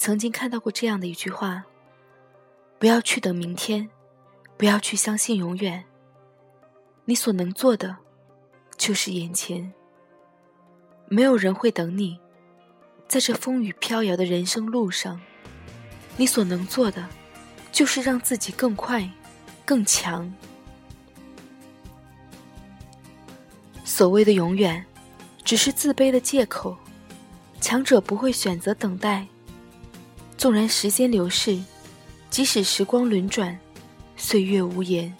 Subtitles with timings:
[0.00, 1.62] 曾经看到过这样的一句话：
[2.78, 3.86] 不要去等明天，
[4.56, 5.84] 不要去相信永远。
[7.04, 7.98] 你所能做的，
[8.78, 9.70] 就是眼前。
[11.10, 12.18] 没有人会等你，
[13.08, 15.20] 在这风雨飘摇的人生路上，
[16.16, 17.06] 你所能做的，
[17.70, 19.06] 就是让自己更快、
[19.66, 20.32] 更强。
[23.84, 24.82] 所谓的永远，
[25.44, 26.74] 只是自卑的借口。
[27.60, 29.26] 强者不会选择等待。
[30.40, 31.60] 纵然时间流逝，
[32.30, 33.60] 即使时光轮转，
[34.16, 35.14] 岁月无言。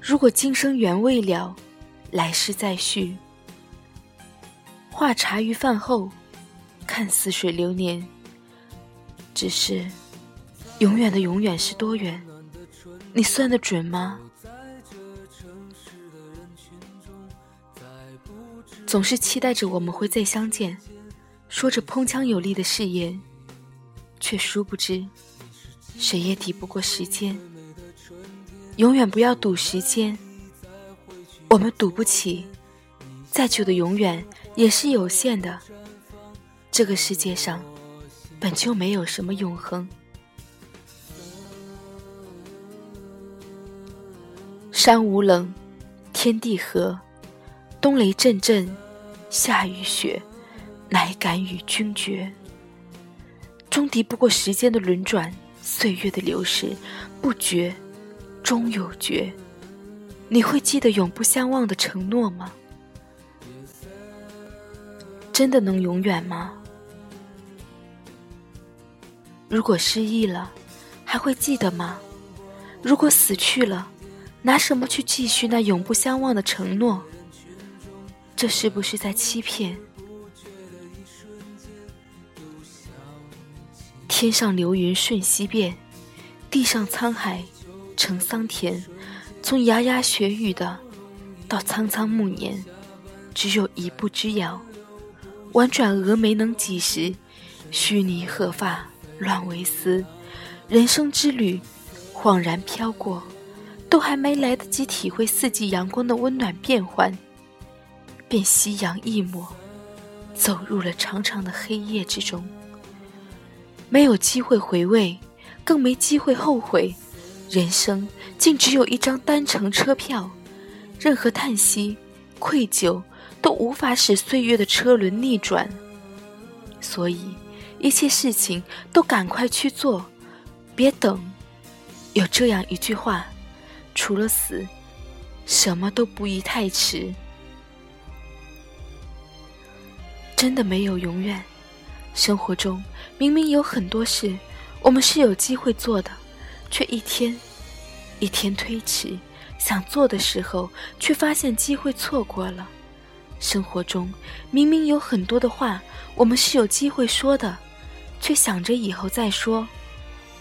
[0.00, 1.54] 如果今生缘未了，
[2.10, 3.14] 来世再续。
[4.90, 6.10] 话茶余饭后，
[6.86, 8.02] 看似水流年。
[9.34, 9.86] 只是，
[10.78, 12.18] 永远的永远是多远？
[13.12, 14.18] 你算得准吗？
[18.86, 20.78] 总是期待着我们会再相见，
[21.50, 23.20] 说着铿锵有力的誓言。
[24.20, 25.04] 却殊不知，
[25.98, 27.36] 谁也抵不过时间。
[28.76, 30.16] 永远不要赌时间，
[31.48, 32.46] 我们赌不起。
[33.30, 35.58] 再久的永远也是有限的。
[36.70, 37.62] 这个世界上
[38.38, 39.88] 本就没有什么永恒。
[44.72, 45.52] 山无棱，
[46.12, 46.98] 天地合，
[47.80, 48.74] 冬雷阵阵，
[49.28, 50.22] 夏雨雪，
[50.88, 52.32] 乃敢与君绝。
[53.70, 55.32] 终敌不过时间的轮转，
[55.62, 56.76] 岁月的流逝，
[57.22, 57.72] 不绝，
[58.42, 59.32] 终有绝。
[60.28, 62.52] 你会记得永不相忘的承诺吗？
[65.32, 66.52] 真的能永远吗？
[69.48, 70.52] 如果失忆了，
[71.04, 71.98] 还会记得吗？
[72.82, 73.88] 如果死去了，
[74.42, 77.02] 拿什么去继续那永不相忘的承诺？
[78.34, 79.78] 这是不是在欺骗？
[84.20, 85.74] 天上流云瞬息变，
[86.50, 87.42] 地上沧海
[87.96, 88.84] 成桑田。
[89.42, 90.78] 从牙牙学语的，
[91.48, 92.62] 到苍苍暮年，
[93.32, 94.60] 只有一步之遥。
[95.52, 97.14] 婉转蛾眉能几时？
[97.70, 98.86] 须弥鹤发
[99.18, 100.04] 乱为丝。
[100.68, 101.58] 人生之旅，
[102.12, 103.22] 恍然飘过，
[103.88, 107.10] 都还没来得及体会四季阳光的温暖变换，
[108.28, 109.48] 便夕阳一抹，
[110.34, 112.46] 走入了长长的黑夜之中。
[113.90, 115.18] 没有机会回味，
[115.64, 116.94] 更没机会后悔。
[117.50, 118.08] 人生
[118.38, 120.30] 竟只有一张单程车票，
[121.00, 121.96] 任何叹息、
[122.38, 123.02] 愧疚
[123.42, 125.68] 都无法使岁月的车轮逆转。
[126.80, 127.34] 所以，
[127.80, 128.62] 一切事情
[128.92, 130.06] 都赶快去做，
[130.76, 131.20] 别等。
[132.12, 133.26] 有这样一句话：
[133.94, 134.64] 除了死，
[135.46, 137.12] 什么都不宜太迟。
[140.36, 141.42] 真的没有永远。
[142.20, 142.84] 生活中
[143.16, 144.36] 明明有很多事，
[144.82, 146.10] 我们是有机会做的，
[146.70, 147.34] 却一天
[148.18, 149.18] 一天推迟。
[149.58, 152.68] 想做的时候，却发现机会错过了。
[153.38, 154.12] 生活中
[154.50, 155.80] 明明有很多的话，
[156.14, 157.56] 我们是有机会说的，
[158.20, 159.66] 却想着以后再说。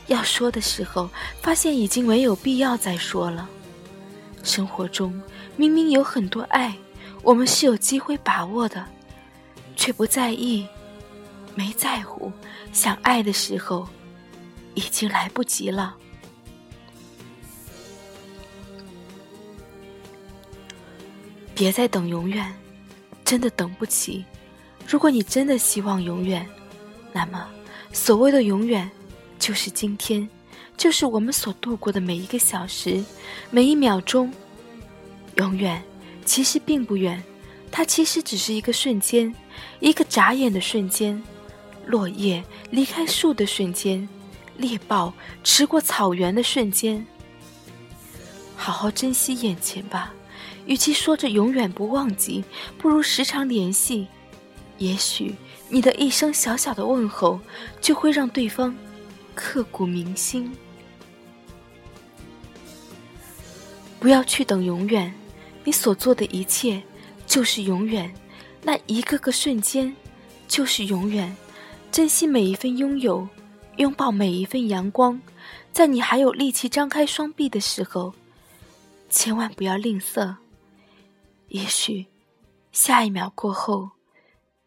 [0.07, 1.09] 要说的时候，
[1.41, 3.47] 发现已经没有必要再说了。
[4.44, 5.17] 生活中
[5.56, 6.75] 明明有很多爱，
[7.22, 8.85] 我们是有机会把握的，
[9.78, 10.67] 却不在意。
[11.56, 12.32] 没在乎，
[12.72, 13.88] 想爱的时候，
[14.76, 15.96] 已经来不及了。
[21.54, 22.54] 别再等永远，
[23.26, 24.24] 真的等不起。
[24.88, 26.48] 如果你真的希望永远，
[27.12, 27.48] 那么
[27.92, 28.90] 所谓的永远，
[29.38, 30.28] 就是今天，
[30.78, 33.04] 就是我们所度过的每一个小时，
[33.52, 34.32] 每一秒钟。
[35.36, 35.82] 永远
[36.26, 37.22] 其实并不远，
[37.72, 39.34] 它其实只是一个瞬间，
[39.80, 41.22] 一个眨眼的瞬间。
[41.90, 44.08] 落叶离开树的瞬间，
[44.58, 45.12] 猎豹
[45.44, 47.03] 驰过草原的瞬间。
[48.56, 50.14] 好好珍惜眼前吧，
[50.68, 52.44] 与其说着永远不忘记，
[52.78, 54.08] 不如时常联系。
[54.78, 55.36] 也许
[55.68, 57.40] 你的一声小小的问候，
[57.82, 58.78] 就会让对方
[59.34, 60.56] 刻骨铭心。
[64.00, 65.12] 不要去等永远，
[65.64, 66.84] 你所做的一切
[67.26, 68.14] 就是永远，
[68.62, 69.92] 那一个个瞬间
[70.47, 71.35] 就是永远。
[71.99, 73.28] 珍惜每一份拥有，
[73.75, 75.22] 拥抱每一份阳光，
[75.73, 78.13] 在你还有力气张开双臂的时候，
[79.09, 80.37] 千万不要吝啬。
[81.49, 82.07] 也许，
[82.72, 83.91] 下一秒过后，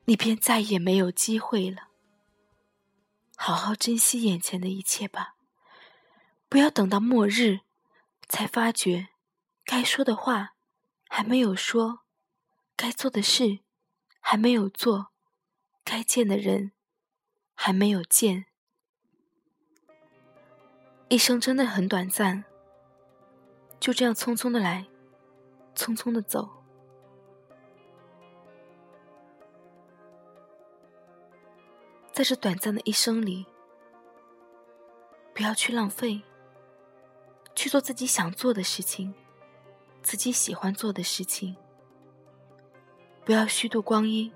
[0.05, 1.89] 你便再也没有机会了。
[3.35, 5.37] 好好珍惜眼前的一切吧，
[6.51, 7.61] 不要等到末日，
[8.29, 9.09] 才发觉，
[9.65, 10.51] 该说的话
[11.09, 12.01] 还没有说，
[12.77, 13.61] 该做的事
[14.21, 15.13] 还没有做，
[15.83, 16.73] 该见的人。
[17.65, 18.47] 还没有见。
[21.09, 22.43] 一生真的很短暂，
[23.79, 24.89] 就这样匆匆的来，
[25.73, 26.51] 匆匆的走。
[32.11, 33.47] 在这短暂的一生里，
[35.33, 36.21] 不要去浪费，
[37.55, 39.15] 去做自己想做的事情，
[40.03, 41.57] 自己喜欢做的事情。
[43.25, 44.33] 不要虚度光阴，